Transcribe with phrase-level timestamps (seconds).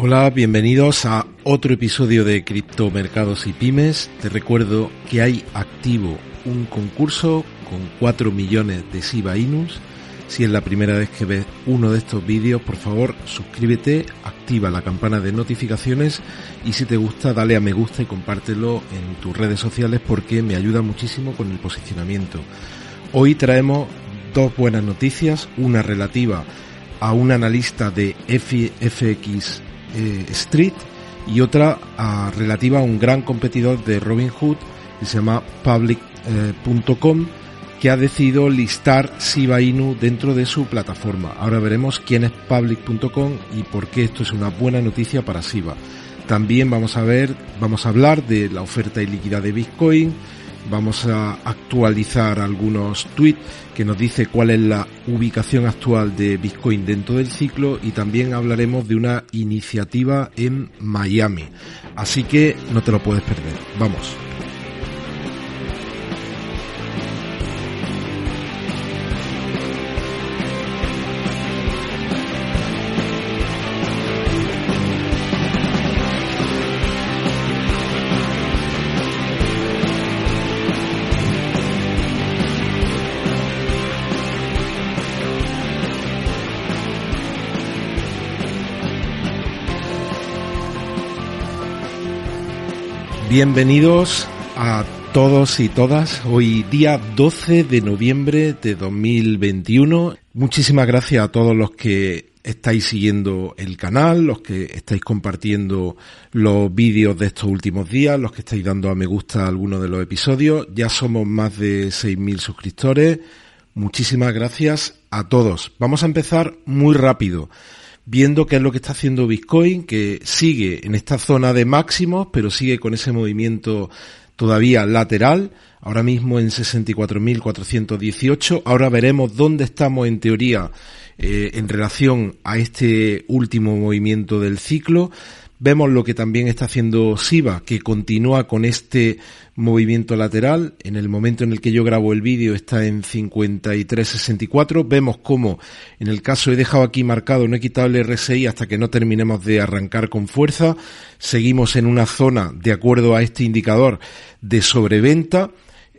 [0.00, 4.08] Hola, bienvenidos a otro episodio de Criptomercados y Pymes.
[4.22, 9.80] Te recuerdo que hay activo un concurso con 4 millones de Shiba Inus.
[10.28, 14.70] Si es la primera vez que ves uno de estos vídeos, por favor suscríbete, activa
[14.70, 16.20] la campana de notificaciones
[16.64, 20.42] y si te gusta dale a me gusta y compártelo en tus redes sociales porque
[20.42, 22.38] me ayuda muchísimo con el posicionamiento.
[23.12, 23.88] Hoy traemos
[24.32, 26.44] dos buenas noticias, una relativa
[27.00, 29.62] a un analista de FX
[29.94, 30.74] eh, Street
[31.26, 31.78] y otra
[32.36, 34.56] relativa a un gran competidor de Robinhood
[34.98, 37.26] que se llama Public.com
[37.80, 41.34] que ha decidido listar Shiba Inu dentro de su plataforma.
[41.38, 45.76] Ahora veremos quién es Public.com y por qué esto es una buena noticia para Shiba.
[46.26, 50.14] También vamos a ver, vamos a hablar de la oferta y liquidez de Bitcoin,
[50.70, 53.38] vamos a actualizar algunos tweets
[53.74, 58.34] que nos dice cuál es la ubicación actual de Bitcoin dentro del ciclo y también
[58.34, 61.44] hablaremos de una iniciativa en Miami.
[61.96, 63.54] Así que no te lo puedes perder.
[63.78, 64.27] Vamos.
[93.28, 94.26] Bienvenidos
[94.56, 96.22] a todos y todas.
[96.24, 100.16] Hoy día 12 de noviembre de 2021.
[100.32, 105.98] Muchísimas gracias a todos los que estáis siguiendo el canal, los que estáis compartiendo
[106.32, 109.88] los vídeos de estos últimos días, los que estáis dando a me gusta algunos de
[109.88, 110.66] los episodios.
[110.74, 113.20] Ya somos más de 6.000 suscriptores.
[113.74, 115.72] Muchísimas gracias a todos.
[115.78, 117.50] Vamos a empezar muy rápido
[118.10, 122.28] viendo qué es lo que está haciendo Bitcoin, que sigue en esta zona de máximos,
[122.32, 123.90] pero sigue con ese movimiento
[124.34, 128.62] todavía lateral, ahora mismo en 64.418.
[128.64, 130.70] Ahora veremos dónde estamos en teoría
[131.18, 135.10] eh, en relación a este último movimiento del ciclo.
[135.60, 139.18] Vemos lo que también está haciendo SIBA, que continúa con este
[139.56, 140.74] movimiento lateral.
[140.84, 144.86] En el momento en el que yo grabo el vídeo está en 53.64.
[144.86, 145.58] Vemos cómo,
[145.98, 148.88] en el caso he dejado aquí marcado, no he quitado el RSI hasta que no
[148.88, 150.76] terminemos de arrancar con fuerza.
[151.18, 153.98] Seguimos en una zona, de acuerdo a este indicador,
[154.40, 155.50] de sobreventa.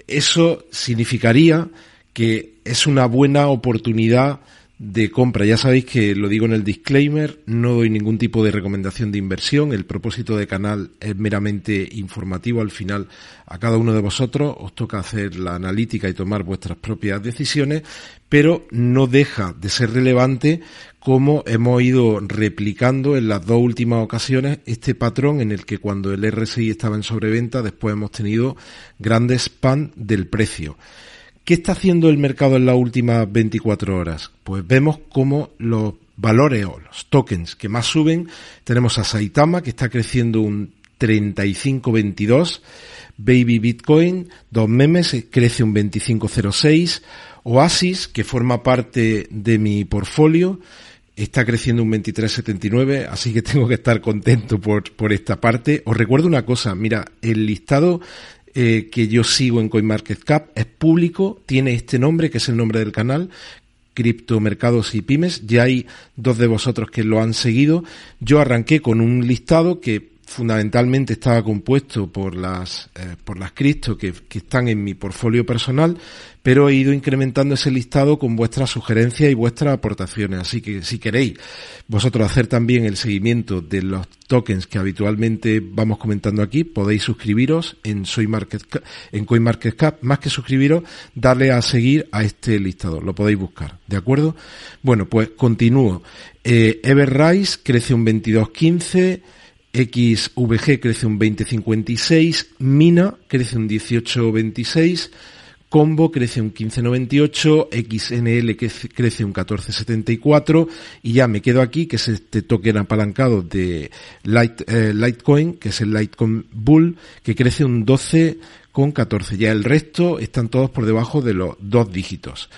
[0.08, 1.68] Eso significaría
[2.14, 4.40] que es una buena oportunidad
[4.80, 5.46] de compra.
[5.46, 9.18] Ya sabéis que lo digo en el disclaimer, no doy ningún tipo de recomendación de
[9.18, 9.74] inversión.
[9.74, 12.62] El propósito de canal es meramente informativo.
[12.62, 13.10] Al final,
[13.46, 17.84] a cada uno de vosotros os toca hacer la analítica y tomar vuestras propias decisiones,
[18.30, 20.62] pero no deja de ser relevante
[21.00, 26.14] cómo hemos ido replicando en las dos últimas ocasiones este patrón en el que cuando
[26.14, 28.56] el RSI estaba en sobreventa, después hemos tenido
[28.98, 30.78] grandes pan del precio.
[31.50, 34.30] ¿Qué está haciendo el mercado en las últimas 24 horas?
[34.44, 38.30] Pues vemos cómo los valores o los tokens que más suben,
[38.64, 42.62] tenemos a Saitama que está creciendo un 35.22,
[43.18, 47.02] Baby Bitcoin, dos memes, crece un 25.06,
[47.42, 50.60] Oasis, que forma parte de mi portfolio,
[51.16, 55.82] está creciendo un 23.79, así que tengo que estar contento por, por esta parte.
[55.86, 58.02] Os recuerdo una cosa, mira, el listado
[58.54, 62.80] eh, que yo sigo en CoinMarketCap, es público, tiene este nombre, que es el nombre
[62.80, 63.30] del canal,
[63.94, 65.46] criptomercados y pymes.
[65.46, 67.84] Ya hay dos de vosotros que lo han seguido.
[68.20, 73.98] Yo arranqué con un listado que fundamentalmente estaba compuesto por las eh, por las cripto
[73.98, 75.98] que, que, están en mi portfolio personal,
[76.44, 80.40] pero he ido incrementando ese listado con vuestras sugerencias y vuestras aportaciones.
[80.40, 81.34] Así que si queréis
[81.88, 87.78] vosotros hacer también el seguimiento de los tokens que habitualmente vamos comentando aquí, podéis suscribiros
[87.84, 88.64] en Soy Market
[89.12, 90.84] en CoinMarketCap, más que suscribiros,
[91.16, 94.36] darle a seguir a este listado, lo podéis buscar, ¿de acuerdo?
[94.84, 96.04] Bueno, pues continúo.
[96.44, 99.22] Eh, Everrise crece un 22.15
[99.74, 105.12] XVG crece un 20,56, Mina crece un 18,26,
[105.70, 110.68] Combo crece un 15,98, XNL crece un 14,74
[111.04, 113.92] y ya me quedo aquí que es este token apalancado de
[114.24, 119.38] eh, Litecoin, que es el Litecoin Bull, que crece un 12,14.
[119.38, 122.50] Ya el resto están todos por debajo de los dos dígitos.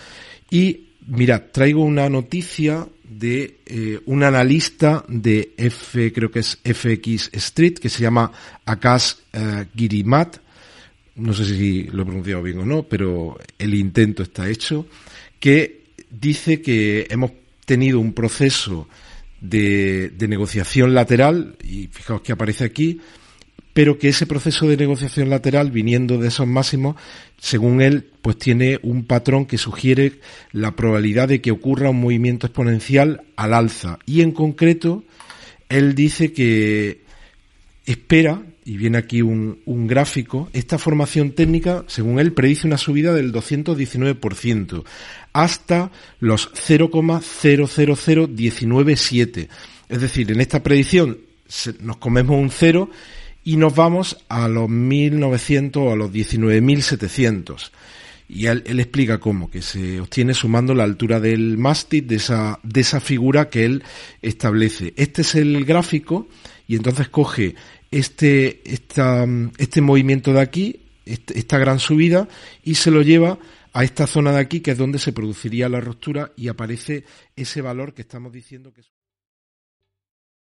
[0.49, 2.87] Y Mira, traigo una noticia
[3.21, 8.31] de eh, un analista de F, creo que es FX Street, que se llama
[8.65, 10.37] Akash eh, Girimat.
[11.15, 14.87] No sé si lo he pronunciado bien o no, pero el intento está hecho.
[15.39, 17.31] Que dice que hemos
[17.65, 18.87] tenido un proceso
[19.39, 23.01] de, negociación lateral, y fijaos que aparece aquí,
[23.73, 26.97] pero que ese proceso de negociación lateral, viniendo de esos máximos,
[27.37, 30.19] según él, pues tiene un patrón que sugiere
[30.51, 33.99] la probabilidad de que ocurra un movimiento exponencial al alza.
[34.05, 35.03] Y en concreto,
[35.69, 37.01] él dice que
[37.85, 43.13] espera, y viene aquí un, un gráfico, esta formación técnica, según él, predice una subida
[43.13, 44.83] del 219%
[45.33, 49.47] hasta los 0,000197.
[49.89, 51.17] Es decir, en esta predicción
[51.79, 52.89] nos comemos un cero
[53.43, 57.71] y nos vamos a los 1900 o a los 19.700.
[58.29, 62.59] Y él, él, explica cómo, que se obtiene sumando la altura del mástil de esa,
[62.63, 63.83] de esa figura que él
[64.21, 64.93] establece.
[64.95, 66.29] Este es el gráfico
[66.65, 67.55] y entonces coge
[67.91, 72.29] este, este movimiento de aquí, este, esta gran subida,
[72.63, 73.37] y se lo lleva
[73.73, 77.03] a esta zona de aquí, que es donde se produciría la ruptura y aparece
[77.35, 79.00] ese valor que estamos diciendo que es.